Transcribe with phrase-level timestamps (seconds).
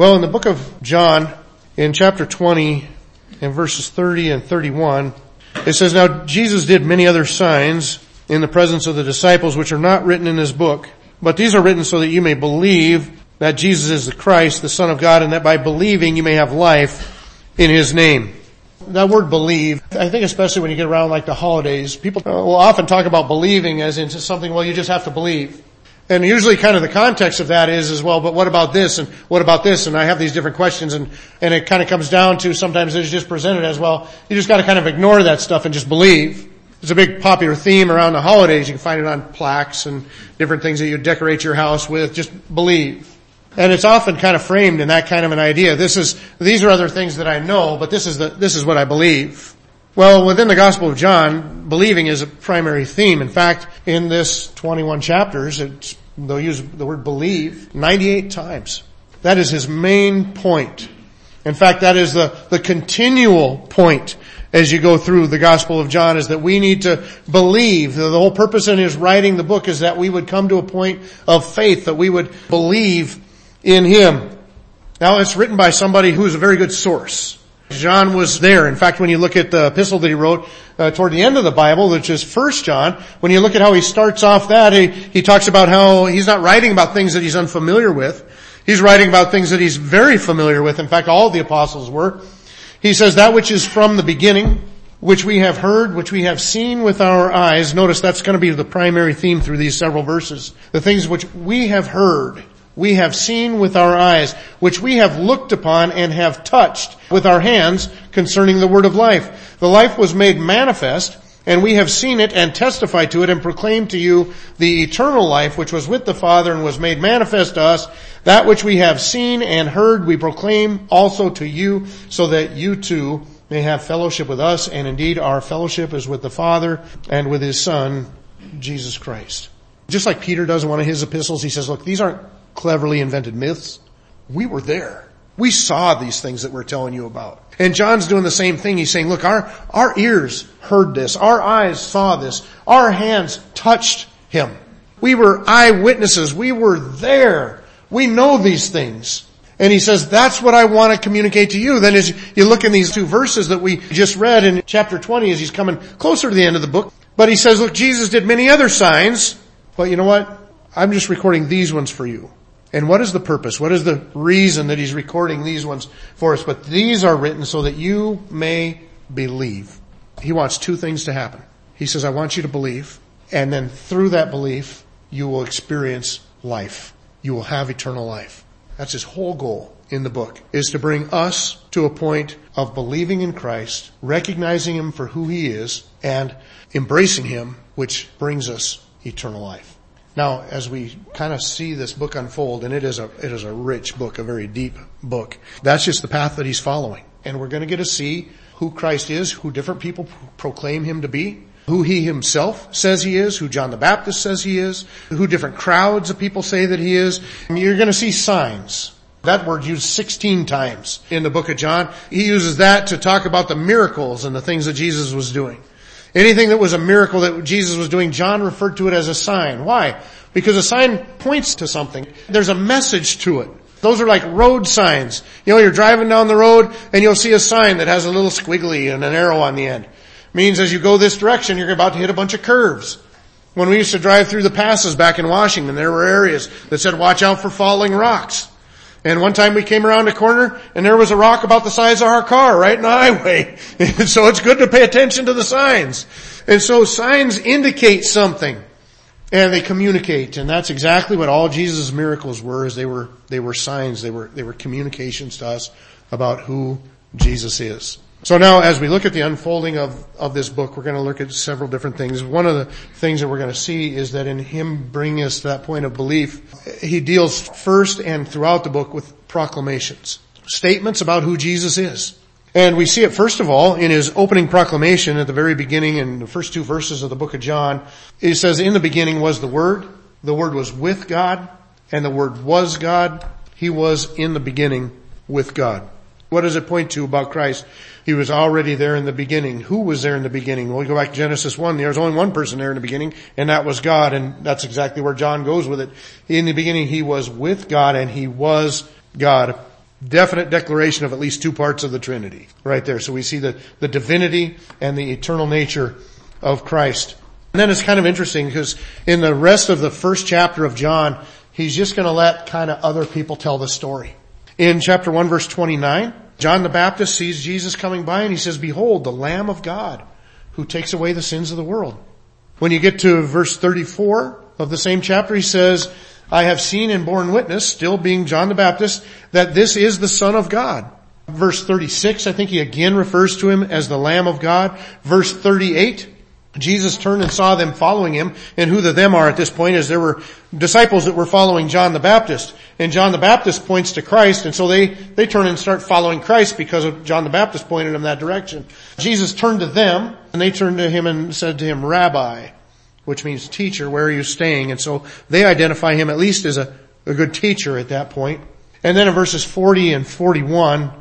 [0.00, 1.28] Well, in the book of John,
[1.76, 2.88] in chapter 20,
[3.42, 5.12] in verses 30 and 31,
[5.66, 9.72] it says, Now Jesus did many other signs in the presence of the disciples which
[9.72, 10.88] are not written in this book,
[11.20, 14.70] but these are written so that you may believe that Jesus is the Christ, the
[14.70, 18.32] Son of God, and that by believing you may have life in His name.
[18.86, 22.54] That word believe, I think especially when you get around like the holidays, people will
[22.54, 25.62] often talk about believing as into something, well you just have to believe.
[26.10, 28.98] And usually kind of the context of that is as well, but what about this
[28.98, 29.86] and what about this?
[29.86, 31.08] And I have these different questions and,
[31.40, 34.10] and it kind of comes down to sometimes it's just presented as well.
[34.28, 36.52] You just gotta kind of ignore that stuff and just believe.
[36.82, 38.66] It's a big popular theme around the holidays.
[38.68, 40.04] You can find it on plaques and
[40.36, 42.12] different things that you decorate your house with.
[42.12, 43.16] Just believe.
[43.56, 45.76] And it's often kind of framed in that kind of an idea.
[45.76, 48.64] This is, these are other things that I know, but this is the, this is
[48.64, 49.54] what I believe.
[49.94, 53.22] Well, within the Gospel of John, believing is a primary theme.
[53.22, 55.60] In fact, in this 21 chapters,
[56.28, 58.82] they'll use the word believe 98 times.
[59.22, 60.88] That is his main point.
[61.44, 64.16] In fact, that is the, the continual point
[64.52, 67.94] as you go through the Gospel of John is that we need to believe.
[67.94, 70.62] The whole purpose in his writing the book is that we would come to a
[70.62, 73.18] point of faith, that we would believe
[73.62, 74.30] in him.
[75.00, 77.39] Now it's written by somebody who is a very good source.
[77.70, 78.66] John was there.
[78.68, 81.38] In fact, when you look at the epistle that he wrote uh, toward the end
[81.38, 84.48] of the Bible, which is First John, when you look at how he starts off
[84.48, 88.26] that, he, he talks about how he's not writing about things that he's unfamiliar with.
[88.66, 90.80] He's writing about things that he's very familiar with.
[90.80, 92.20] In fact, all the apostles were.
[92.82, 94.62] He says that which is from the beginning,
[95.00, 97.72] which we have heard, which we have seen with our eyes.
[97.72, 100.52] Notice that's going to be the primary theme through these several verses.
[100.72, 102.42] The things which we have heard,
[102.80, 107.26] we have seen with our eyes, which we have looked upon and have touched with
[107.26, 109.58] our hands concerning the word of life.
[109.60, 113.42] The life was made manifest and we have seen it and testified to it and
[113.42, 117.56] proclaimed to you the eternal life which was with the Father and was made manifest
[117.56, 117.86] to us.
[118.24, 122.76] That which we have seen and heard we proclaim also to you so that you
[122.76, 127.28] too may have fellowship with us and indeed our fellowship is with the Father and
[127.28, 128.06] with His Son,
[128.58, 129.50] Jesus Christ.
[129.88, 132.22] Just like Peter does in one of his epistles, he says, look, these aren't
[132.54, 133.80] cleverly invented myths.
[134.28, 135.08] We were there.
[135.36, 137.42] We saw these things that we're telling you about.
[137.58, 138.78] And John's doing the same thing.
[138.78, 141.16] He's saying, look, our, our ears heard this.
[141.16, 142.46] Our eyes saw this.
[142.66, 144.56] Our hands touched him.
[145.00, 146.34] We were eyewitnesses.
[146.34, 147.62] We were there.
[147.90, 149.26] We know these things.
[149.58, 151.80] And he says, that's what I want to communicate to you.
[151.80, 155.30] Then as you look in these two verses that we just read in chapter 20
[155.30, 156.94] as he's coming closer to the end of the book.
[157.16, 159.38] But he says, look, Jesus did many other signs.
[159.76, 160.38] But you know what?
[160.74, 162.30] I'm just recording these ones for you.
[162.72, 163.58] And what is the purpose?
[163.58, 166.44] What is the reason that he's recording these ones for us?
[166.44, 168.80] But these are written so that you may
[169.12, 169.80] believe.
[170.22, 171.42] He wants two things to happen.
[171.74, 173.00] He says, I want you to believe.
[173.32, 176.94] And then through that belief, you will experience life.
[177.22, 178.44] You will have eternal life.
[178.76, 182.74] That's his whole goal in the book, is to bring us to a point of
[182.74, 186.34] believing in Christ, recognizing him for who he is, and
[186.72, 189.76] embracing him, which brings us eternal life.
[190.20, 193.42] Now, as we kind of see this book unfold, and it is a, it is
[193.42, 197.04] a rich book, a very deep book, that's just the path that he's following.
[197.24, 201.00] And we're going to get to see who Christ is, who different people proclaim him
[201.00, 204.84] to be, who he himself says he is, who John the Baptist says he is,
[205.08, 207.22] who different crowds of people say that he is.
[207.48, 208.92] And you're going to see signs.
[209.22, 211.94] That word used 16 times in the book of John.
[212.10, 215.62] He uses that to talk about the miracles and the things that Jesus was doing.
[216.14, 219.14] Anything that was a miracle that Jesus was doing, John referred to it as a
[219.14, 219.64] sign.
[219.64, 220.00] Why?
[220.32, 222.06] Because a sign points to something.
[222.28, 223.50] There's a message to it.
[223.80, 225.22] Those are like road signs.
[225.46, 228.10] You know, you're driving down the road and you'll see a sign that has a
[228.10, 229.84] little squiggly and an arrow on the end.
[229.84, 232.98] It means as you go this direction, you're about to hit a bunch of curves.
[233.54, 236.78] When we used to drive through the passes back in Washington, there were areas that
[236.78, 238.48] said watch out for falling rocks.
[239.02, 241.70] And one time we came around a corner and there was a rock about the
[241.70, 243.56] size of our car right in the highway.
[243.78, 246.06] And so it's good to pay attention to the signs.
[246.46, 248.62] And so signs indicate something.
[249.32, 250.36] And they communicate.
[250.36, 254.02] And that's exactly what all Jesus' miracles were, is they were, they were signs.
[254.02, 255.70] They were, they were communications to us
[256.10, 256.80] about who
[257.14, 257.98] Jesus is.
[258.22, 261.00] So now as we look at the unfolding of, of this book, we're going to
[261.00, 262.22] look at several different things.
[262.22, 265.40] One of the things that we're going to see is that in him bringing us
[265.40, 266.42] to that point of belief,
[266.82, 270.18] he deals first and throughout the book with proclamations.
[270.46, 272.18] Statements about who Jesus is.
[272.54, 275.96] And we see it first of all in his opening proclamation at the very beginning
[275.96, 277.86] in the first two verses of the book of John.
[278.20, 279.86] He says, in the beginning was the Word,
[280.22, 281.48] the Word was with God,
[281.90, 283.24] and the Word was God.
[283.54, 284.90] He was in the beginning
[285.28, 285.88] with God.
[286.30, 287.66] What does it point to about Christ?
[288.06, 289.60] He was already there in the beginning.
[289.62, 290.68] Who was there in the beginning?
[290.68, 291.76] Well, we go back to Genesis 1.
[291.76, 294.62] there was only one person there in the beginning, and that was God, and that's
[294.62, 295.90] exactly where John goes with it.
[296.28, 298.88] In the beginning, he was with God, and he was
[299.18, 299.58] God.
[300.06, 303.00] Definite declaration of at least two parts of the Trinity right there.
[303.00, 305.96] So we see the, the divinity and the eternal nature
[306.40, 307.16] of Christ.
[307.52, 308.76] And then it's kind of interesting because
[309.06, 311.22] in the rest of the first chapter of John,
[311.52, 314.14] he's just going to let kind of other people tell the story.
[314.60, 318.58] In chapter 1 verse 29, John the Baptist sees Jesus coming by and he says,
[318.58, 320.04] behold, the Lamb of God
[320.52, 321.96] who takes away the sins of the world.
[322.58, 325.90] When you get to verse 34 of the same chapter, he says,
[326.30, 329.02] I have seen and borne witness, still being John the Baptist,
[329.32, 330.92] that this is the Son of God.
[331.26, 334.78] Verse 36, I think he again refers to him as the Lamb of God.
[335.04, 336.06] Verse 38,
[336.58, 339.76] Jesus turned and saw them following him, and who the them are at this point
[339.76, 340.20] is there were
[340.56, 344.54] disciples that were following John the Baptist, and John the Baptist points to Christ, and
[344.54, 348.02] so they, they turn and start following Christ because of John the Baptist pointed them
[348.02, 348.66] that direction.
[348.98, 352.48] Jesus turned to them, and they turned to him and said to him, Rabbi,
[353.04, 354.72] which means teacher, where are you staying?
[354.72, 356.76] And so they identify him at least as a,
[357.06, 358.40] a good teacher at that point.
[358.82, 360.99] And then in verses 40 and 41,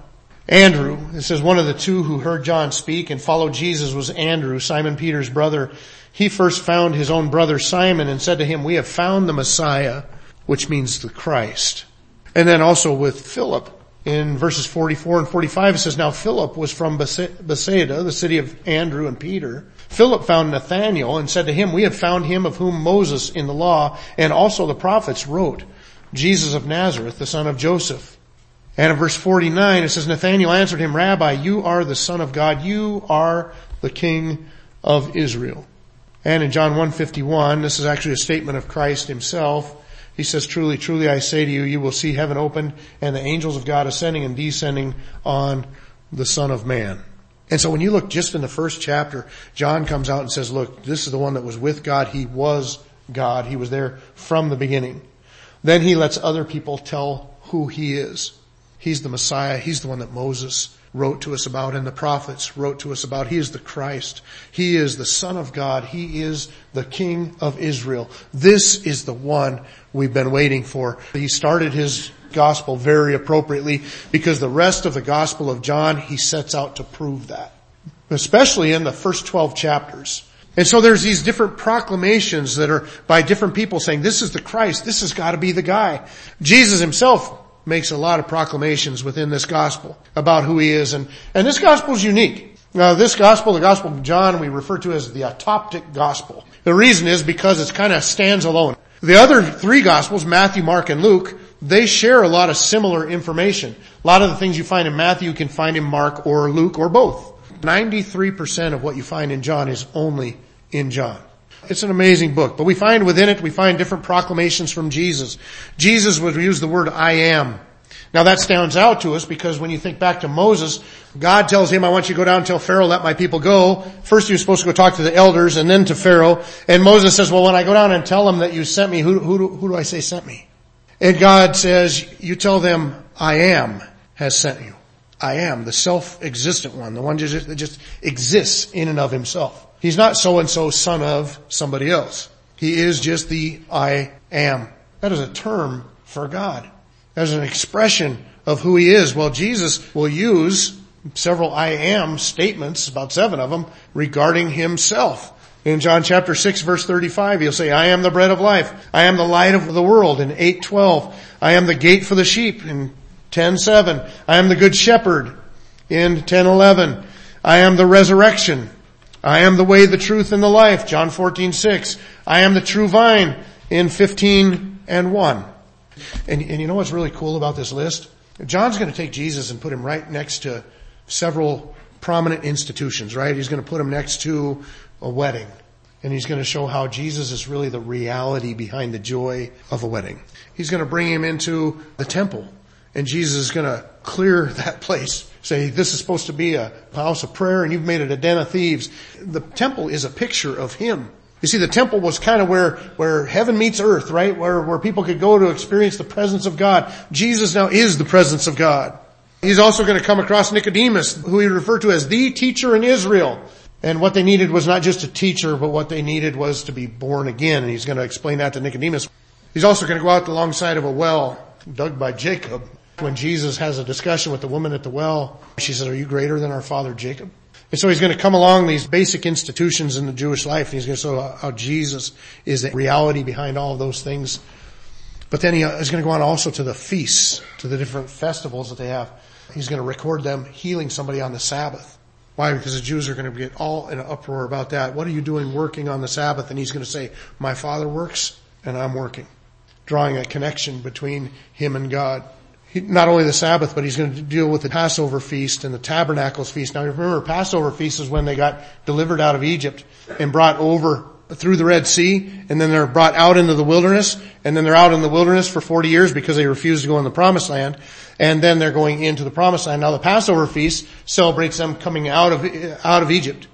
[0.49, 4.09] Andrew, it says one of the two who heard John speak and followed Jesus was
[4.09, 5.69] Andrew, Simon Peter's brother.
[6.11, 9.33] He first found his own brother Simon and said to him, we have found the
[9.33, 10.05] Messiah,
[10.47, 11.85] which means the Christ.
[12.33, 13.69] And then also with Philip
[14.05, 18.67] in verses 44 and 45 it says, now Philip was from Bethsaida, the city of
[18.67, 19.67] Andrew and Peter.
[19.89, 23.45] Philip found Nathanael and said to him, we have found him of whom Moses in
[23.45, 25.63] the law and also the prophets wrote,
[26.11, 28.18] Jesus of Nazareth, the son of Joseph.
[28.79, 32.31] And in verse 49 it says, Nathanael answered him, Rabbi, you are the son of
[32.31, 32.61] God.
[32.61, 34.45] You are the king
[34.81, 35.67] of Israel.
[36.23, 39.75] And in John 151, this is actually a statement of Christ himself.
[40.15, 42.71] He says, truly, truly I say to you, you will see heaven opened
[43.01, 45.67] and the angels of God ascending and descending on
[46.13, 47.03] the son of man.
[47.49, 50.53] And so when you look just in the first chapter, John comes out and says,
[50.53, 52.07] look, this is the one that was with God.
[52.07, 52.79] He was
[53.11, 53.43] God.
[53.43, 55.01] He was there from the beginning.
[55.65, 58.38] Then he lets other people tell who he is.
[58.79, 59.57] He's the Messiah.
[59.57, 63.03] He's the one that Moses wrote to us about and the prophets wrote to us
[63.03, 63.27] about.
[63.27, 64.21] He is the Christ.
[64.51, 65.83] He is the Son of God.
[65.83, 68.09] He is the King of Israel.
[68.33, 69.61] This is the one
[69.93, 70.97] we've been waiting for.
[71.13, 73.81] He started his gospel very appropriately
[74.11, 77.53] because the rest of the gospel of John, he sets out to prove that.
[78.09, 80.23] Especially in the first 12 chapters.
[80.57, 84.41] And so there's these different proclamations that are by different people saying, this is the
[84.41, 86.07] Christ, this has got to be the guy.
[86.41, 90.93] Jesus himself makes a lot of proclamations within this gospel about who he is.
[90.93, 92.55] And, and this gospel is unique.
[92.73, 96.45] Now this gospel, the gospel of John, we refer to as the autoptic gospel.
[96.65, 98.75] The reason is because it kind of stands alone.
[99.01, 103.75] The other three gospels, Matthew, Mark, and Luke, they share a lot of similar information.
[104.03, 106.49] A lot of the things you find in Matthew you can find in Mark or
[106.49, 107.33] Luke or both.
[107.61, 110.37] 93% of what you find in John is only
[110.71, 111.19] in John.
[111.69, 115.37] It's an amazing book, but we find within it, we find different proclamations from Jesus.
[115.77, 117.59] Jesus would use the word I am.
[118.13, 120.83] Now that stands out to us because when you think back to Moses,
[121.17, 123.39] God tells him, I want you to go down and tell Pharaoh, let my people
[123.39, 123.81] go.
[124.03, 126.43] First he was supposed to go talk to the elders and then to Pharaoh.
[126.67, 129.01] And Moses says, well when I go down and tell them that you sent me,
[129.01, 130.47] who, who, who do I say sent me?
[130.99, 133.81] And God says, you tell them, I am
[134.15, 134.73] has sent you.
[135.21, 139.67] I am, the self-existent one, the one that just exists in and of himself.
[139.79, 142.29] He's not so and so son of somebody else.
[142.55, 144.67] He is just the I am.
[145.01, 146.69] That is a term for God.
[147.13, 149.15] That is an expression of who he is.
[149.15, 150.77] Well, Jesus will use
[151.13, 155.35] several I am statements, about seven of them, regarding himself.
[155.63, 158.89] In John chapter 6 verse 35, he'll say, I am the bread of life.
[158.93, 161.13] I am the light of the world in 8.12.
[161.41, 162.93] I am the gate for the sheep in
[163.31, 164.09] 10.7.
[164.27, 165.37] I am the good shepherd
[165.89, 167.05] in 10.11.
[167.43, 168.69] I am the resurrection
[169.23, 171.97] I am the way, the truth, and the life, John 14, 6.
[172.25, 173.35] I am the true vine
[173.69, 175.45] in 15 and 1.
[176.27, 178.09] And, and you know what's really cool about this list?
[178.45, 180.63] John's going to take Jesus and put him right next to
[181.07, 183.35] several prominent institutions, right?
[183.35, 184.63] He's going to put him next to
[185.01, 185.47] a wedding.
[186.01, 189.83] And he's going to show how Jesus is really the reality behind the joy of
[189.83, 190.21] a wedding.
[190.53, 192.47] He's going to bring him into the temple
[192.95, 195.28] and Jesus is going to clear that place.
[195.41, 198.17] Say, this is supposed to be a house of prayer and you've made it a
[198.17, 198.89] den of thieves.
[199.21, 201.09] The temple is a picture of Him.
[201.41, 204.37] You see, the temple was kind of where, where heaven meets earth, right?
[204.37, 206.93] Where, where people could go to experience the presence of God.
[207.11, 208.99] Jesus now is the presence of God.
[209.41, 212.83] He's also going to come across Nicodemus, who he referred to as the teacher in
[212.83, 213.41] Israel.
[213.81, 216.73] And what they needed was not just a teacher, but what they needed was to
[216.73, 217.63] be born again.
[217.63, 219.07] And he's going to explain that to Nicodemus.
[219.53, 221.41] He's also going to go out alongside of a well
[221.73, 222.63] dug by Jacob
[223.01, 226.05] when Jesus has a discussion with the woman at the well, she says, are you
[226.05, 227.31] greater than our father Jacob?
[227.71, 230.73] And so he's going to come along these basic institutions in the Jewish life and
[230.73, 232.13] he's going to show how Jesus
[232.45, 234.39] is the reality behind all of those things.
[235.29, 237.77] But then he uh, is going to go on also to the feasts, to the
[237.77, 239.11] different festivals that they have.
[239.53, 241.97] He's going to record them healing somebody on the Sabbath.
[242.35, 242.53] Why?
[242.53, 244.95] Because the Jews are going to get all in an uproar about that.
[244.95, 246.49] What are you doing working on the Sabbath?
[246.49, 249.27] And he's going to say, my father works and I'm working.
[249.85, 252.23] Drawing a connection between him and God.
[252.75, 255.79] Not only the Sabbath, but he's going to deal with the Passover feast and the
[255.79, 256.75] Tabernacles feast.
[256.75, 259.83] Now remember, Passover feast is when they got delivered out of Egypt
[260.19, 264.21] and brought over through the Red Sea, and then they're brought out into the wilderness,
[264.43, 266.97] and then they're out in the wilderness for 40 years because they refused to go
[266.97, 267.77] in the promised land,
[268.19, 269.81] and then they're going into the promised land.
[269.81, 272.45] Now the Passover feast celebrates them coming out of,
[272.83, 273.47] out of Egypt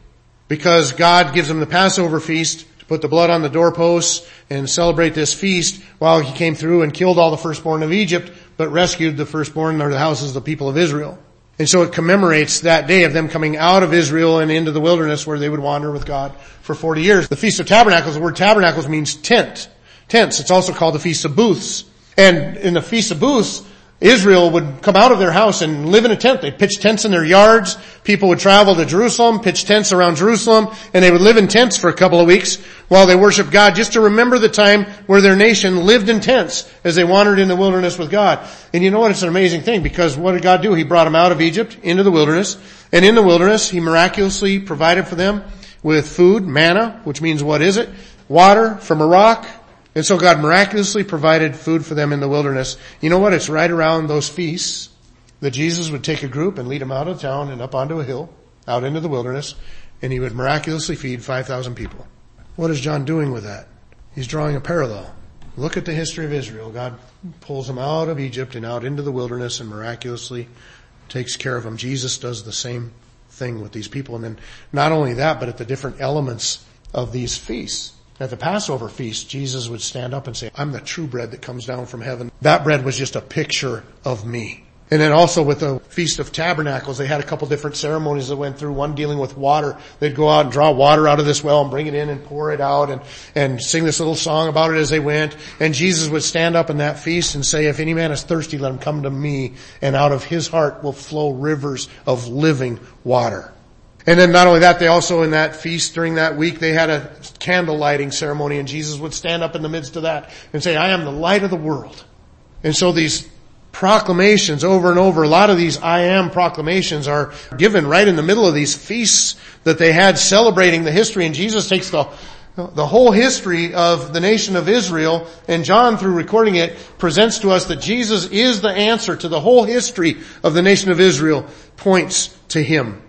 [0.47, 4.69] because God gives them the Passover feast to put the blood on the doorposts and
[4.69, 8.69] celebrate this feast while he came through and killed all the firstborn of Egypt, but
[8.69, 11.17] rescued the firstborn or the houses of the people of Israel.
[11.57, 14.81] And so it commemorates that day of them coming out of Israel and into the
[14.81, 17.27] wilderness where they would wander with God for 40 years.
[17.27, 19.69] The Feast of Tabernacles, the word tabernacles means tent.
[20.07, 20.39] Tents.
[20.39, 21.85] It's also called the Feast of Booths.
[22.17, 23.63] And in the Feast of Booths,
[24.01, 26.41] Israel would come out of their house and live in a tent.
[26.41, 27.77] They'd pitch tents in their yards.
[28.03, 31.77] People would travel to Jerusalem, pitch tents around Jerusalem, and they would live in tents
[31.77, 35.21] for a couple of weeks while they worshiped God just to remember the time where
[35.21, 38.47] their nation lived in tents as they wandered in the wilderness with God.
[38.73, 39.11] And you know what?
[39.11, 40.73] It's an amazing thing because what did God do?
[40.73, 42.57] He brought them out of Egypt into the wilderness.
[42.91, 45.43] And in the wilderness, He miraculously provided for them
[45.83, 47.89] with food, manna, which means what is it?
[48.27, 49.47] Water from a rock,
[49.93, 52.77] and so God miraculously provided food for them in the wilderness.
[53.01, 53.33] You know what?
[53.33, 54.89] It's right around those feasts
[55.39, 57.99] that Jesus would take a group and lead them out of town and up onto
[57.99, 58.29] a hill,
[58.67, 59.55] out into the wilderness,
[60.01, 62.05] and he would miraculously feed 5,000 people.
[62.55, 63.67] What is John doing with that?
[64.13, 65.13] He's drawing a parallel.
[65.57, 66.69] Look at the history of Israel.
[66.69, 66.97] God
[67.41, 70.47] pulls them out of Egypt and out into the wilderness and miraculously
[71.09, 71.77] takes care of them.
[71.77, 72.91] Jesus does the same
[73.29, 74.15] thing with these people.
[74.15, 74.39] And then
[74.73, 77.93] not only that, but at the different elements of these feasts.
[78.19, 81.41] At the Passover feast, Jesus would stand up and say, I'm the true bread that
[81.41, 82.31] comes down from heaven.
[82.41, 84.64] That bread was just a picture of me.
[84.91, 88.35] And then also with the Feast of Tabernacles, they had a couple different ceremonies that
[88.35, 89.75] went through, one dealing with water.
[89.99, 92.23] They'd go out and draw water out of this well and bring it in and
[92.23, 93.01] pour it out and,
[93.33, 95.35] and sing this little song about it as they went.
[95.59, 98.59] And Jesus would stand up in that feast and say, if any man is thirsty,
[98.59, 102.79] let him come to me and out of his heart will flow rivers of living
[103.03, 103.51] water.
[104.05, 106.91] And then not only that, they also in that feast during that week, they had
[106.91, 110.61] a candle lighting ceremony and Jesus would stand up in the midst of that and
[110.61, 112.03] say, I am the light of the world.
[112.63, 113.27] And so these
[113.75, 118.15] proclamations over and over, a lot of these I am proclamations are given right in
[118.15, 122.07] the middle of these feasts that they had celebrating the history and Jesus takes the
[122.55, 127.51] the whole history of the nation of Israel and John through recording it presents to
[127.51, 131.45] us that Jesus is the answer to the whole history of the nation of Israel
[131.75, 133.01] points to Him.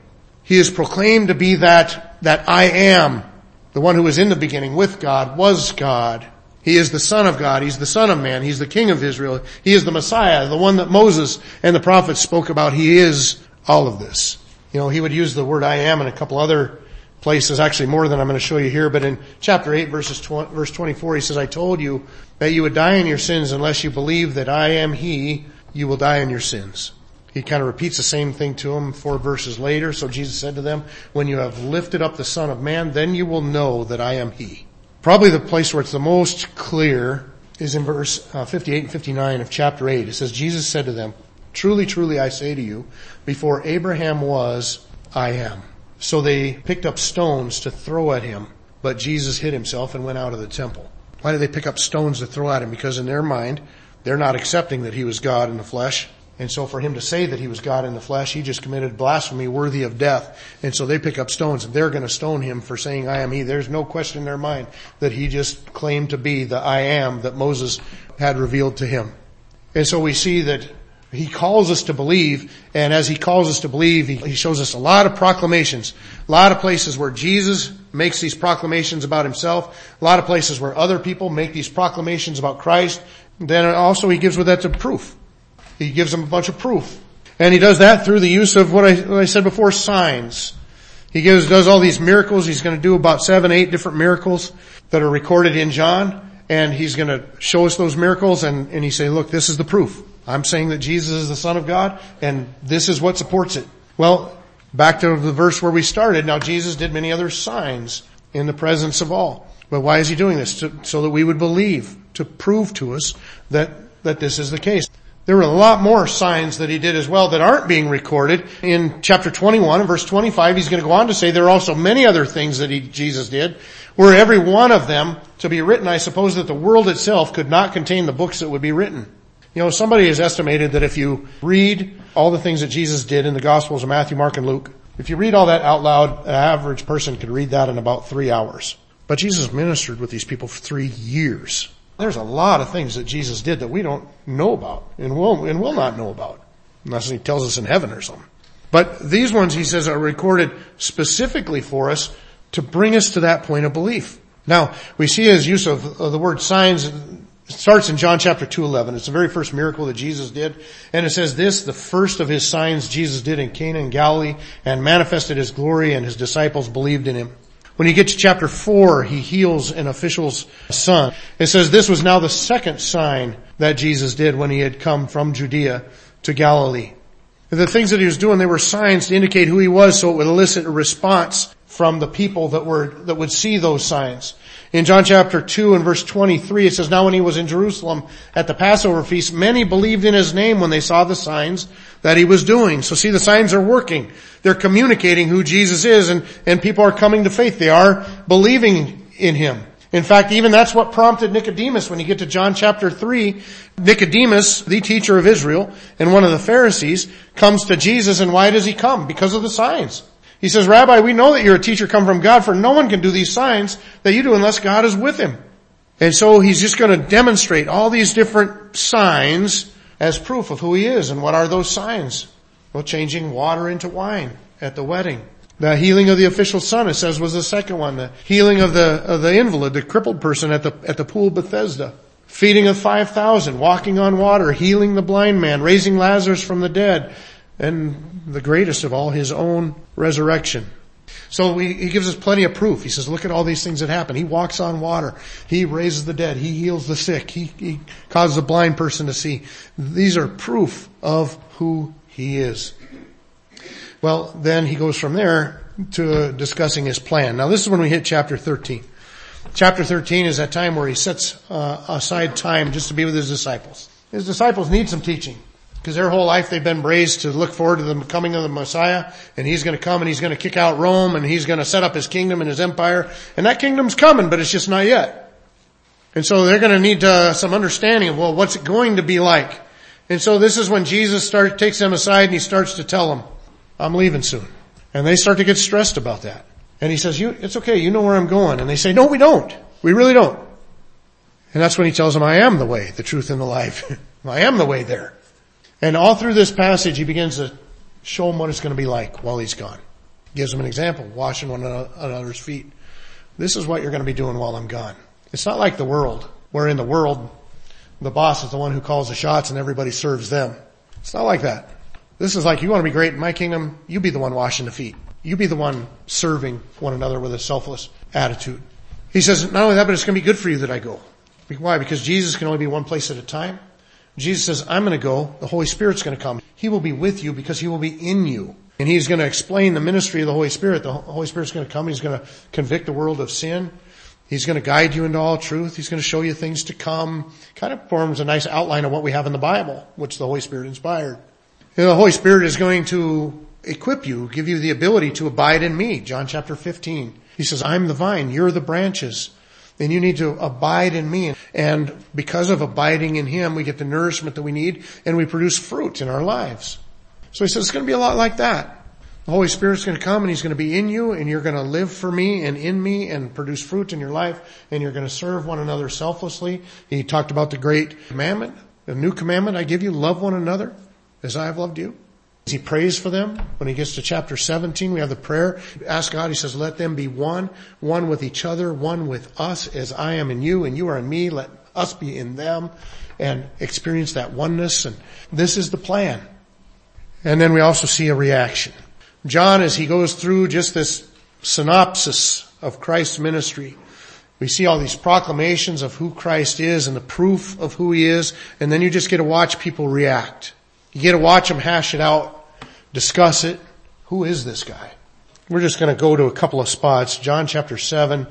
[0.43, 3.23] He is proclaimed to be that, that I am,
[3.73, 6.27] the one who was in the beginning with God, was God.
[6.67, 7.63] He is the Son of God.
[7.63, 8.43] He's the Son of Man.
[8.43, 9.41] He's the King of Israel.
[9.63, 12.73] He is the Messiah, the one that Moses and the prophets spoke about.
[12.73, 14.37] He is all of this.
[14.73, 16.81] You know, he would use the word I am in a couple other
[17.21, 20.21] places, actually more than I'm going to show you here, but in chapter 8 verses
[20.21, 22.05] 20, verse 24 he says, I told you
[22.41, 25.87] that you would die in your sins unless you believe that I am He, you
[25.87, 26.91] will die in your sins.
[27.33, 29.93] He kind of repeats the same thing to them four verses later.
[29.93, 33.15] So Jesus said to them, when you have lifted up the Son of Man, then
[33.15, 34.66] you will know that I am He.
[35.07, 39.41] Probably the place where it's the most clear is in verse uh, 58 and 59
[39.41, 40.09] of chapter 8.
[40.09, 41.15] It says, Jesus said to them,
[41.53, 42.89] truly, truly I say to you,
[43.25, 44.85] before Abraham was,
[45.15, 45.63] I am.
[46.01, 48.49] So they picked up stones to throw at him,
[48.83, 50.91] but Jesus hid himself and went out of the temple.
[51.21, 52.73] Why did they pick up stones to throw at him?
[52.73, 53.61] Because in their mind,
[54.03, 56.09] they're not accepting that he was God in the flesh.
[56.39, 58.63] And so for him to say that he was God in the flesh, he just
[58.63, 60.39] committed blasphemy worthy of death.
[60.63, 63.21] And so they pick up stones and they're going to stone him for saying I
[63.21, 63.43] am he.
[63.43, 64.67] There's no question in their mind
[65.01, 67.81] that he just claimed to be the I am that Moses
[68.19, 69.15] had revealed to him.
[69.75, 70.69] And so we see that
[71.13, 74.75] he calls us to believe, and as he calls us to believe, he, shows us
[74.75, 75.95] a lot of proclamations,
[76.29, 80.61] a lot of places where Jesus makes these proclamations about himself, a lot of places
[80.61, 83.01] where other people make these proclamations about Christ.
[83.39, 85.17] Then also he gives with that to proof.
[85.79, 87.01] He gives them a bunch of proof.
[87.39, 90.55] And he does that through the use of what I, what I said before, signs.
[91.13, 92.47] He gives, does all these miracles.
[92.47, 94.53] He's going to do about seven, eight different miracles
[94.91, 96.23] that are recorded in John.
[96.49, 99.57] And he's going to show us those miracles and, and he say, look, this is
[99.57, 100.03] the proof.
[100.27, 103.67] I'm saying that Jesus is the Son of God and this is what supports it.
[103.97, 104.37] Well,
[104.73, 106.27] back to the verse where we started.
[106.27, 108.03] Now Jesus did many other signs
[108.33, 109.47] in the presence of all.
[109.71, 110.61] But why is he doing this?
[110.61, 113.15] To, so that we would believe, to prove to us
[113.51, 113.71] that,
[114.05, 114.89] that this is the case.
[115.27, 118.47] There were a lot more signs that he did as well that aren't being recorded.
[118.63, 121.51] In chapter 21 and verse 25, he's going to go on to say there are
[121.51, 123.57] also many other things that he, Jesus did.
[123.97, 127.51] Were every one of them to be written, I suppose that the world itself could
[127.51, 129.13] not contain the books that would be written.
[129.53, 133.27] You know, somebody has estimated that if you read all the things that Jesus did
[133.27, 136.25] in the Gospels of Matthew, Mark, and Luke, if you read all that out loud,
[136.25, 138.77] an average person could read that in about three hours.
[139.09, 141.69] But Jesus ministered with these people for three years.
[141.99, 145.47] There's a lot of things that Jesus did that we don't know about and will,
[145.47, 146.41] and will not know about.
[146.85, 148.27] Unless he tells us in heaven or something.
[148.71, 152.15] But these ones, he says, are recorded specifically for us
[152.53, 154.21] to bring us to that point of belief.
[154.47, 156.91] Now, we see his use of, of the word signs
[157.49, 158.97] starts in John chapter 2:11.
[158.97, 160.57] It's the very first miracle that Jesus did.
[160.93, 164.37] And it says this, the first of his signs Jesus did in Cana and Galilee
[164.65, 167.33] and manifested his glory and his disciples believed in him.
[167.77, 171.15] When you get to chapter 4, he heals an official's son.
[171.39, 175.07] It says this was now the second sign that Jesus did when he had come
[175.09, 175.85] from Judea
[176.23, 176.93] to Galilee.
[177.51, 180.11] The things that he was doing, they were signs to indicate who he was so
[180.11, 184.35] it would elicit a response from the people that were, that would see those signs.
[184.73, 188.05] In John chapter 2 and verse 23 it says, Now when he was in Jerusalem
[188.35, 191.69] at the Passover feast, many believed in his name when they saw the signs
[192.07, 192.83] that he was doing.
[192.83, 194.13] So see, the signs are working.
[194.43, 197.59] They're communicating who Jesus is and, and people are coming to faith.
[197.59, 199.67] They are believing in him.
[199.91, 203.43] In fact, even that's what prompted Nicodemus when you get to John chapter 3.
[203.79, 208.51] Nicodemus, the teacher of Israel and one of the Pharisees, comes to Jesus and why
[208.51, 209.09] does he come?
[209.09, 210.05] Because of the signs.
[210.41, 212.89] He says, Rabbi, we know that you're a teacher come from God for no one
[212.89, 215.43] can do these signs that you do unless God is with him.
[215.99, 220.75] And so he's just going to demonstrate all these different signs as proof of who
[220.75, 221.11] he is.
[221.11, 222.29] And what are those signs?
[222.73, 225.23] Well, changing water into wine at the wedding.
[225.59, 227.97] The healing of the official son, it says, was the second one.
[227.97, 231.29] The healing of the, of the invalid, the crippled person at the, at the pool
[231.29, 231.95] of Bethesda.
[232.27, 237.15] Feeding of 5,000, walking on water, healing the blind man, raising Lazarus from the dead,
[237.59, 240.67] and the greatest of all, his own resurrection.
[241.29, 242.83] So he, gives us plenty of proof.
[242.83, 244.17] He says, look at all these things that happen.
[244.17, 245.15] He walks on water.
[245.47, 246.37] He raises the dead.
[246.37, 247.31] He heals the sick.
[247.31, 249.43] He, he causes a blind person to see.
[249.77, 252.75] These are proof of who he is.
[254.03, 257.37] Well, then he goes from there to discussing his plan.
[257.37, 258.85] Now this is when we hit chapter 13.
[259.55, 263.15] Chapter 13 is that time where he sets uh, aside time just to be with
[263.15, 263.89] his disciples.
[264.11, 265.39] His disciples need some teaching
[265.87, 268.49] because their whole life they've been raised to look forward to the coming of the
[268.49, 271.47] Messiah and he's going to come and he's going to kick out Rome and he's
[271.47, 274.51] going to set up his kingdom and his empire and that kingdom's coming but it's
[274.51, 275.33] just not yet.
[276.17, 279.05] And so they're going to need uh, some understanding of well what's it going to
[279.05, 279.61] be like.
[280.09, 283.15] And so this is when Jesus starts takes them aside and he starts to tell
[283.15, 283.25] them,
[283.79, 284.49] I'm leaving soon.
[284.93, 286.47] And they start to get stressed about that.
[286.81, 288.59] And he says, you, it's okay, you know where I'm going.
[288.59, 289.55] And they say, no we don't.
[289.83, 290.37] We really don't.
[291.55, 293.97] And that's when he tells them, I am the way, the truth, and the life.
[294.29, 295.13] I am the way there.
[295.83, 297.53] And all through this passage, he begins to
[298.03, 299.79] show them what it's going to be like while he's gone.
[300.35, 302.67] Gives them an example, washing one another's feet.
[303.39, 304.97] This is what you're going to be doing while I'm gone.
[305.33, 307.31] It's not like the world, where in the world,
[308.01, 310.55] the boss is the one who calls the shots and everybody serves them.
[310.99, 311.71] It's not like that.
[312.19, 314.35] This is like, you want to be great in my kingdom, you be the one
[314.35, 314.97] washing the feet.
[315.23, 318.63] You be the one serving one another with a selfless attitude.
[319.13, 320.79] He says, not only that, but it's going to be good for you that I
[320.79, 321.01] go.
[321.59, 321.79] Why?
[321.79, 323.59] Because Jesus can only be one place at a time.
[324.17, 325.35] Jesus says, I'm going to go.
[325.41, 326.41] The Holy Spirit's going to come.
[326.55, 328.57] He will be with you because he will be in you.
[328.79, 330.83] And he's going to explain the ministry of the Holy Spirit.
[330.83, 331.89] The Holy Spirit's going to come.
[331.89, 333.71] He's going to convict the world of sin.
[334.29, 335.77] He's going to guide you into all truth.
[335.77, 337.33] He's going to show you things to come.
[337.55, 340.27] Kind of forms a nice outline of what we have in the Bible, which the
[340.27, 341.19] Holy Spirit inspired.
[341.75, 345.77] The Holy Spirit is going to equip you, give you the ability to abide in
[345.77, 346.01] me.
[346.01, 347.21] John chapter 15.
[347.37, 349.31] He says, I'm the vine, you're the branches.
[349.79, 351.35] And you need to abide in me.
[351.55, 355.27] And because of abiding in Him, we get the nourishment that we need and we
[355.27, 356.79] produce fruit in our lives.
[357.33, 358.85] So He says it's going to be a lot like that.
[359.27, 361.41] The Holy Spirit's going to come and He's going to be in you and you're
[361.41, 364.83] going to live for me and in me and produce fruit in your life and
[364.83, 366.63] you're going to serve one another selflessly.
[366.89, 370.75] He talked about the great commandment, the new commandment I give you, love one another
[371.23, 371.97] as I have loved you.
[372.47, 373.41] He prays for them.
[373.59, 375.61] When he gets to chapter 17, we have the prayer.
[375.85, 379.75] Ask God, he says, let them be one, one with each other, one with us
[379.75, 381.29] as I am in you and you are in me.
[381.29, 382.71] Let us be in them
[383.19, 384.85] and experience that oneness.
[384.85, 384.97] And
[385.33, 386.21] this is the plan.
[387.25, 388.73] And then we also see a reaction.
[389.27, 391.11] John, as he goes through just this
[391.43, 393.77] synopsis of Christ's ministry,
[394.39, 398.07] we see all these proclamations of who Christ is and the proof of who he
[398.07, 400.53] is, and then you just get to watch people react.
[400.93, 402.36] You get to watch them hash it out
[402.97, 403.61] discuss it.
[404.07, 404.91] Who is this guy?
[405.51, 407.19] We're just going to go to a couple of spots.
[407.19, 408.27] John chapter 7,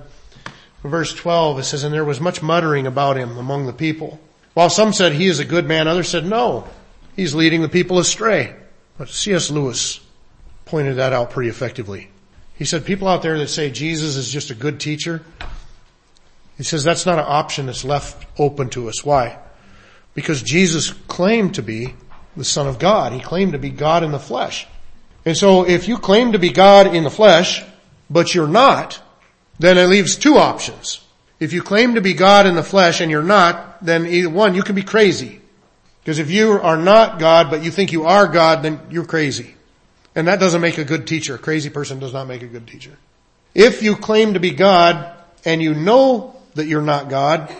[0.83, 4.19] verse 12, it says, And there was much muttering about him among the people.
[4.55, 6.67] While some said he is a good man, others said no,
[7.15, 8.55] he's leading the people astray.
[8.97, 9.51] But C.S.
[9.51, 9.99] Lewis
[10.65, 12.09] pointed that out pretty effectively.
[12.55, 15.21] He said people out there that say Jesus is just a good teacher,
[16.57, 19.05] He says that's not an option that's left open to us.
[19.05, 19.37] Why?
[20.15, 21.93] Because Jesus claimed to be
[22.35, 23.13] the Son of God.
[23.13, 24.67] He claimed to be God in the flesh.
[25.25, 27.63] And so if you claim to be God in the flesh,
[28.09, 29.01] but you're not,
[29.59, 31.01] then it leaves two options.
[31.39, 34.55] If you claim to be God in the flesh and you're not, then either one,
[34.55, 35.41] you can be crazy.
[36.01, 39.55] Because if you are not God, but you think you are God, then you're crazy.
[40.13, 41.35] And that doesn't make a good teacher.
[41.35, 42.97] A crazy person does not make a good teacher.
[43.53, 47.53] If you claim to be God and you know that you're not God,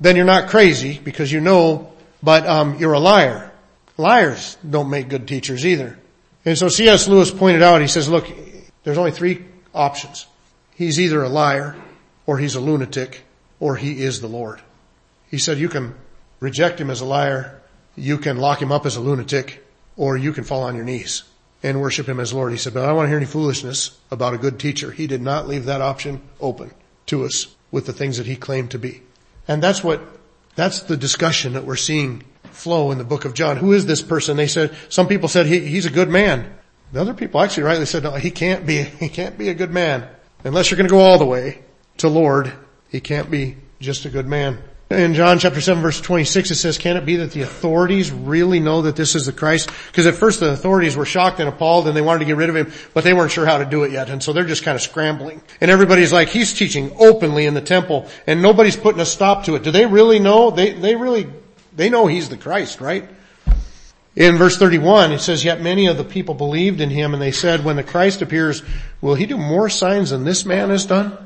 [0.00, 3.52] then you're not crazy because you know, but um, you're a liar.
[3.96, 5.98] Liars don't make good teachers either.
[6.44, 7.08] And so C.S.
[7.08, 8.26] Lewis pointed out, he says, look,
[8.82, 10.26] there's only three options.
[10.74, 11.76] He's either a liar,
[12.26, 13.22] or he's a lunatic,
[13.60, 14.60] or he is the Lord.
[15.30, 15.94] He said you can
[16.40, 17.60] reject him as a liar,
[17.96, 19.64] you can lock him up as a lunatic,
[19.96, 21.22] or you can fall on your knees
[21.62, 22.52] and worship him as Lord.
[22.52, 24.90] He said, but I don't want to hear any foolishness about a good teacher.
[24.90, 26.72] He did not leave that option open
[27.06, 29.02] to us with the things that he claimed to be.
[29.48, 30.02] And that's what,
[30.56, 32.22] that's the discussion that we're seeing
[32.54, 33.56] flow in the book of John.
[33.56, 34.36] Who is this person?
[34.36, 36.54] They said, some people said he, he's a good man.
[36.92, 39.70] The other people actually rightly said, no, he can't be, he can't be a good
[39.70, 40.08] man.
[40.44, 41.62] Unless you're going to go all the way
[41.98, 42.52] to Lord,
[42.88, 44.62] he can't be just a good man.
[44.90, 48.60] In John chapter 7 verse 26 it says, can it be that the authorities really
[48.60, 49.70] know that this is the Christ?
[49.86, 52.50] Because at first the authorities were shocked and appalled and they wanted to get rid
[52.50, 54.10] of him, but they weren't sure how to do it yet.
[54.10, 55.40] And so they're just kind of scrambling.
[55.60, 59.54] And everybody's like, he's teaching openly in the temple and nobody's putting a stop to
[59.54, 59.62] it.
[59.62, 60.50] Do they really know?
[60.50, 61.28] They, they really,
[61.74, 63.08] they know he's the Christ, right?
[64.16, 67.32] In verse 31, it says, yet many of the people believed in him and they
[67.32, 68.62] said, when the Christ appears,
[69.00, 71.18] will he do more signs than this man has done?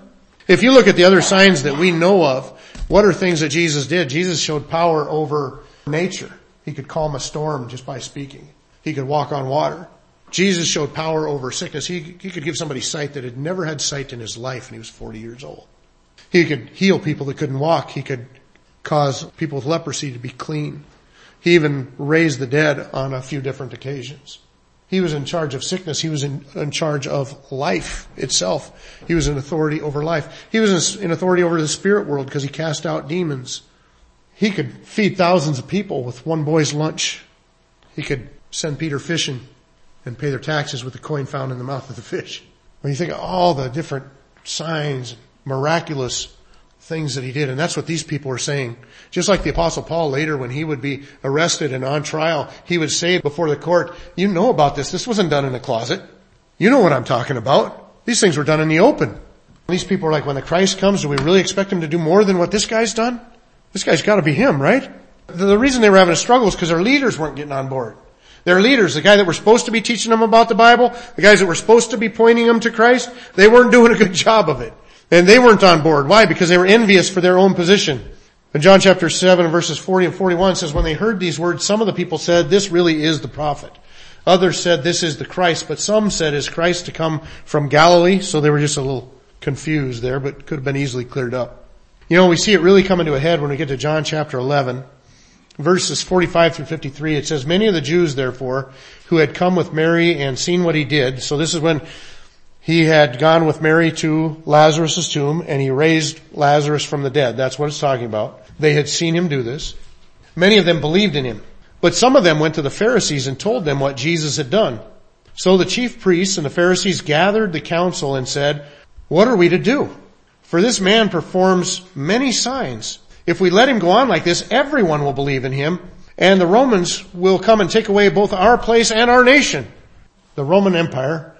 [0.46, 2.48] If you look at the other signs that we know of,
[2.88, 4.08] what are things that Jesus did?
[4.08, 6.32] Jesus showed power over nature.
[6.64, 8.48] He could calm a storm just by speaking.
[8.82, 9.86] He could walk on water.
[10.30, 11.86] Jesus showed power over sickness.
[11.86, 14.74] He, he could give somebody sight that had never had sight in his life and
[14.74, 15.66] he was 40 years old.
[16.30, 17.90] He could heal people that couldn't walk.
[17.90, 18.26] He could
[18.88, 20.82] cause people with leprosy to be clean.
[21.40, 24.38] He even raised the dead on a few different occasions.
[24.86, 26.00] He was in charge of sickness.
[26.00, 29.04] He was in, in charge of life itself.
[29.06, 30.48] He was in authority over life.
[30.50, 33.60] He was in authority over the spirit world because he cast out demons.
[34.34, 37.22] He could feed thousands of people with one boy's lunch.
[37.94, 39.46] He could send Peter fishing
[40.06, 42.42] and pay their taxes with the coin found in the mouth of the fish.
[42.80, 44.06] When you think of all the different
[44.44, 46.34] signs, miraculous
[46.88, 47.50] things that he did.
[47.50, 48.76] And that's what these people are saying.
[49.10, 52.78] Just like the apostle Paul later when he would be arrested and on trial, he
[52.78, 54.90] would say before the court, you know about this.
[54.90, 56.02] This wasn't done in the closet.
[56.56, 58.04] You know what I'm talking about.
[58.06, 59.20] These things were done in the open.
[59.68, 61.98] These people are like, when the Christ comes, do we really expect him to do
[61.98, 63.20] more than what this guy's done?
[63.74, 64.90] This guy's gotta be him, right?
[65.26, 67.98] The reason they were having a struggle is because their leaders weren't getting on board.
[68.44, 71.22] Their leaders, the guy that were supposed to be teaching them about the Bible, the
[71.22, 74.14] guys that were supposed to be pointing them to Christ, they weren't doing a good
[74.14, 74.72] job of it.
[75.10, 76.08] And they weren't on board.
[76.08, 76.26] Why?
[76.26, 78.04] Because they were envious for their own position.
[78.54, 81.80] In John chapter 7 verses 40 and 41 says, when they heard these words, some
[81.80, 83.72] of the people said, this really is the prophet.
[84.26, 88.20] Others said, this is the Christ, but some said, is Christ to come from Galilee?
[88.20, 91.68] So they were just a little confused there, but could have been easily cleared up.
[92.08, 94.04] You know, we see it really coming to a head when we get to John
[94.04, 94.82] chapter 11,
[95.58, 97.16] verses 45 through 53.
[97.16, 98.72] It says, many of the Jews, therefore,
[99.06, 101.22] who had come with Mary and seen what he did.
[101.22, 101.80] So this is when
[102.68, 107.34] he had gone with Mary to Lazarus' tomb and he raised Lazarus from the dead.
[107.34, 108.42] That's what it's talking about.
[108.58, 109.74] They had seen him do this.
[110.36, 111.42] Many of them believed in him.
[111.80, 114.80] But some of them went to the Pharisees and told them what Jesus had done.
[115.34, 118.66] So the chief priests and the Pharisees gathered the council and said,
[119.08, 119.88] what are we to do?
[120.42, 122.98] For this man performs many signs.
[123.24, 125.80] If we let him go on like this, everyone will believe in him
[126.18, 129.66] and the Romans will come and take away both our place and our nation.
[130.34, 131.34] The Roman Empire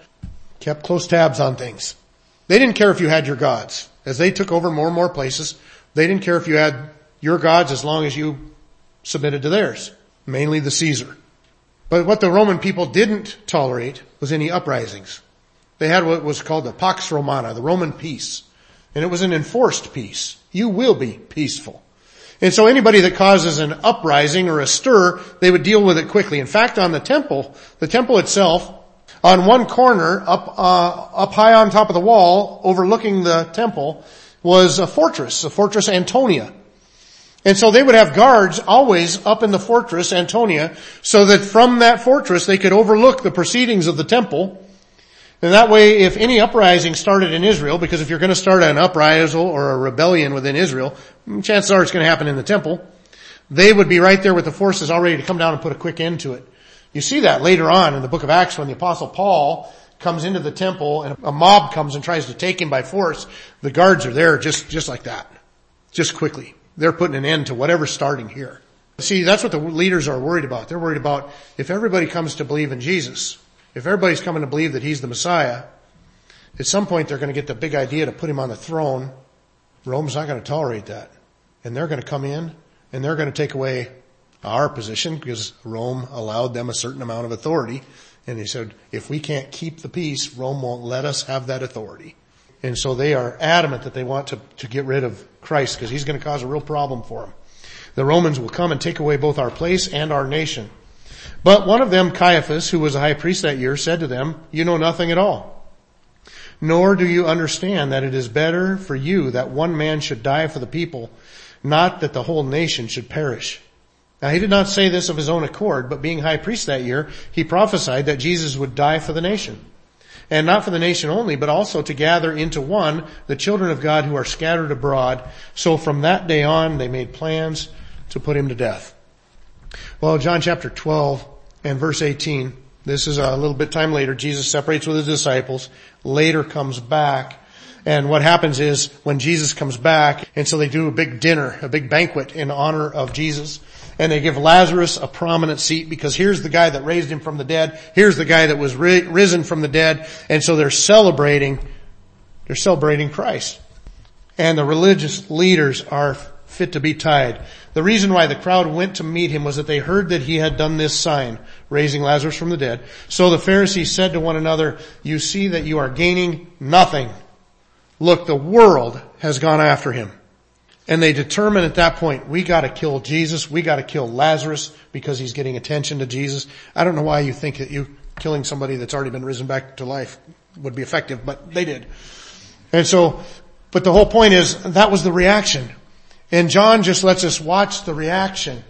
[0.61, 1.95] kept close tabs on things.
[2.49, 3.89] They didn't care if you had your gods.
[4.05, 5.55] As they took over more and more places,
[5.95, 6.91] they didn't care if you had
[7.21, 8.39] your gods as long as you
[9.03, 9.91] submitted to theirs,
[10.27, 11.17] mainly the Caesar.
[11.89, 15.21] But what the Roman people didn't tolerate was any uprisings.
[15.79, 18.43] They had what was called the Pax Romana, the Roman peace.
[18.95, 20.37] And it was an enforced peace.
[20.51, 21.83] You will be peaceful.
[22.41, 26.09] And so anybody that causes an uprising or a stir, they would deal with it
[26.09, 26.39] quickly.
[26.39, 28.73] In fact, on the temple, the temple itself
[29.29, 30.91] on one corner, up, uh,
[31.25, 34.03] up high on top of the wall, overlooking the temple,
[34.43, 36.53] was a fortress, a fortress Antonia.
[37.45, 41.81] And so they would have guards always up in the fortress Antonia, so that from
[41.81, 44.65] that fortress they could overlook the proceedings of the temple.
[45.43, 48.63] And that way, if any uprising started in Israel, because if you're going to start
[48.63, 50.97] an uprising or a rebellion within Israel,
[51.43, 52.85] chances are it's going to happen in the temple.
[53.51, 55.73] They would be right there with the forces all ready to come down and put
[55.73, 56.49] a quick end to it.
[56.93, 60.25] You see that later on in the book of Acts when the apostle Paul comes
[60.25, 63.27] into the temple and a mob comes and tries to take him by force.
[63.63, 65.27] The guards are there just, just like that.
[65.91, 66.55] just quickly.
[66.77, 68.63] They're putting an end to whatever's starting here.
[68.99, 70.69] See, that's what the leaders are worried about.
[70.69, 73.39] They're worried about if everybody comes to believe in Jesus,
[73.75, 75.65] if everybody's coming to believe that he's the Messiah,
[76.59, 78.57] at some point they're going to get the big idea to put him on the
[78.57, 79.13] throne.
[79.85, 81.13] Rome's not going to tolerate that.
[81.65, 82.55] And they're going to come in
[82.93, 83.91] and they're going to take away
[84.49, 87.83] our position because Rome allowed them a certain amount of authority.
[88.27, 91.63] And he said, if we can't keep the peace, Rome won't let us have that
[91.63, 92.15] authority.
[92.63, 95.91] And so they are adamant that they want to, to get rid of Christ because
[95.91, 97.33] he's going to cause a real problem for them.
[97.95, 100.71] The Romans will come and take away both our place and our nation.
[101.45, 104.41] But one of them, Caiaphas, who was a high priest that year, said to them,
[104.51, 105.67] you know nothing at all.
[106.61, 110.49] Nor do you understand that it is better for you that one man should die
[110.49, 111.11] for the people,
[111.63, 113.61] not that the whole nation should perish.
[114.21, 116.83] Now he did not say this of his own accord, but being high priest that
[116.83, 119.65] year, he prophesied that Jesus would die for the nation.
[120.31, 123.81] And not for the nation only, but also to gather into one the children of
[123.81, 125.27] God who are scattered abroad.
[125.55, 127.69] So from that day on, they made plans
[128.11, 128.95] to put him to death.
[130.01, 131.27] Well, John chapter 12
[131.65, 132.53] and verse 18,
[132.85, 134.15] this is a little bit time later.
[134.15, 135.71] Jesus separates with his disciples,
[136.05, 137.39] later comes back,
[137.87, 141.59] and what happens is when Jesus comes back, and so they do a big dinner,
[141.63, 143.61] a big banquet in honor of Jesus,
[143.99, 147.37] and they give Lazarus a prominent seat because here's the guy that raised him from
[147.37, 150.71] the dead, here's the guy that was ri- risen from the dead, and so they're
[150.71, 151.59] celebrating,
[152.47, 153.61] they're celebrating Christ.
[154.37, 157.43] And the religious leaders are fit to be tied.
[157.75, 160.37] The reason why the crowd went to meet him was that they heard that he
[160.37, 161.39] had done this sign,
[161.71, 162.83] raising Lazarus from the dead.
[163.09, 167.11] So the Pharisees said to one another, you see that you are gaining nothing.
[168.01, 170.11] Look, the world has gone after him.
[170.89, 175.19] And they determine at that point, we gotta kill Jesus, we gotta kill Lazarus because
[175.19, 176.47] he's getting attention to Jesus.
[176.75, 179.77] I don't know why you think that you killing somebody that's already been risen back
[179.77, 180.19] to life
[180.57, 181.87] would be effective, but they did.
[182.73, 183.21] And so,
[183.71, 185.69] but the whole point is, that was the reaction.
[186.31, 188.65] And John just lets us watch the reaction.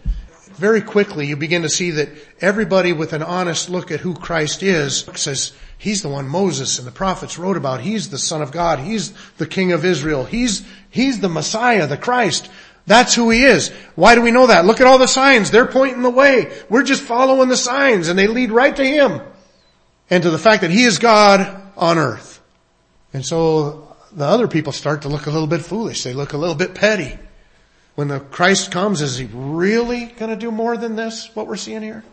[0.55, 2.09] Very quickly you begin to see that
[2.41, 6.87] everybody with an honest look at who Christ is says, He's the one Moses and
[6.87, 7.81] the prophets wrote about.
[7.81, 8.81] He's the son of God.
[8.81, 10.25] He's the king of Israel.
[10.25, 12.51] He's, he's the Messiah, the Christ.
[12.87, 13.69] That's who he is.
[13.97, 14.65] Why do we know that?
[14.65, 15.51] Look at all the signs.
[15.51, 16.51] They're pointing the way.
[16.71, 19.21] We're just following the signs and they lead right to him
[20.09, 22.41] and to the fact that he is God on earth.
[23.13, 26.03] And so the other people start to look a little bit foolish.
[26.03, 27.19] They look a little bit petty.
[27.95, 31.57] When the Christ comes, is he really going to do more than this, what we're
[31.57, 32.05] seeing here?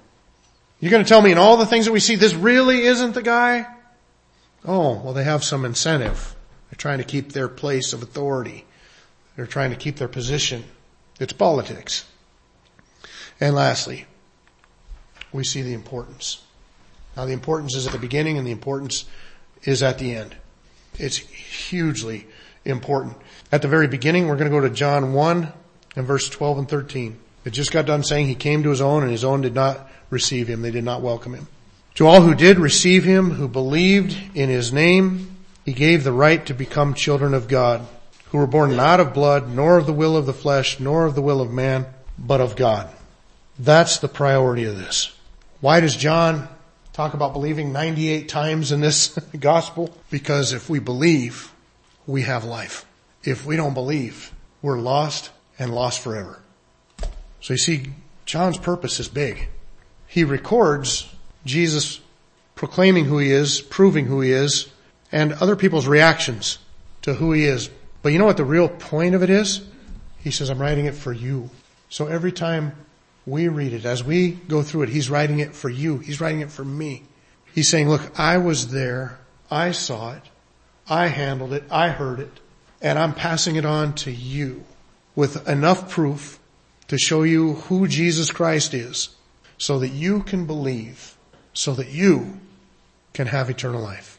[0.80, 3.14] You're going to tell me in all the things that we see, this really isn't
[3.14, 3.66] the guy?
[4.66, 6.35] Oh, well they have some incentive.
[6.76, 8.66] They're trying to keep their place of authority.
[9.38, 10.66] They're trying to keep their position.
[11.22, 12.04] It's politics.
[13.40, 14.06] And lastly,
[15.32, 16.44] we see the importance.
[17.16, 19.06] Now the importance is at the beginning and the importance
[19.64, 20.36] is at the end.
[21.00, 22.28] It's hugely
[22.66, 23.16] important.
[23.54, 25.54] At the very beginning, we're going to go to John 1
[25.96, 27.18] and verse 12 and 13.
[27.46, 29.90] It just got done saying he came to his own and his own did not
[30.10, 30.62] receive him.
[30.62, 31.48] They did not welcome him.
[31.96, 35.35] To all who did receive him, who believed in his name,
[35.66, 37.86] he gave the right to become children of God,
[38.26, 41.16] who were born not of blood, nor of the will of the flesh, nor of
[41.16, 41.88] the will of man,
[42.20, 42.88] but of God.
[43.58, 45.12] That's the priority of this.
[45.62, 46.48] Why does John
[46.94, 49.96] talk about believing 98 times in this gospel?
[50.12, 51.52] Because if we believe,
[52.06, 52.86] we have life.
[53.24, 56.40] If we don't believe, we're lost and lost forever.
[57.42, 57.92] So you see,
[58.26, 59.48] John's purpose is big.
[60.08, 61.10] He records
[61.44, 62.00] Jesus
[62.54, 64.70] proclaiming who he is, proving who he is,
[65.16, 66.60] and other people's reactions
[67.02, 67.70] to who he is.
[68.02, 69.66] But you know what the real point of it is?
[70.20, 71.50] He says, I'm writing it for you.
[71.88, 72.76] So every time
[73.26, 76.00] we read it, as we go through it, he's writing it for you.
[76.00, 77.04] He's writing it for me.
[77.54, 79.18] He's saying, look, I was there.
[79.50, 80.24] I saw it.
[80.90, 81.64] I handled it.
[81.72, 82.42] I heard it.
[82.82, 84.66] And I'm passing it on to you
[85.16, 86.42] with enough proof
[86.90, 89.16] to show you who Jesus Christ is
[89.58, 91.16] so that you can believe,
[91.54, 92.38] so that you
[93.14, 94.15] can have eternal life.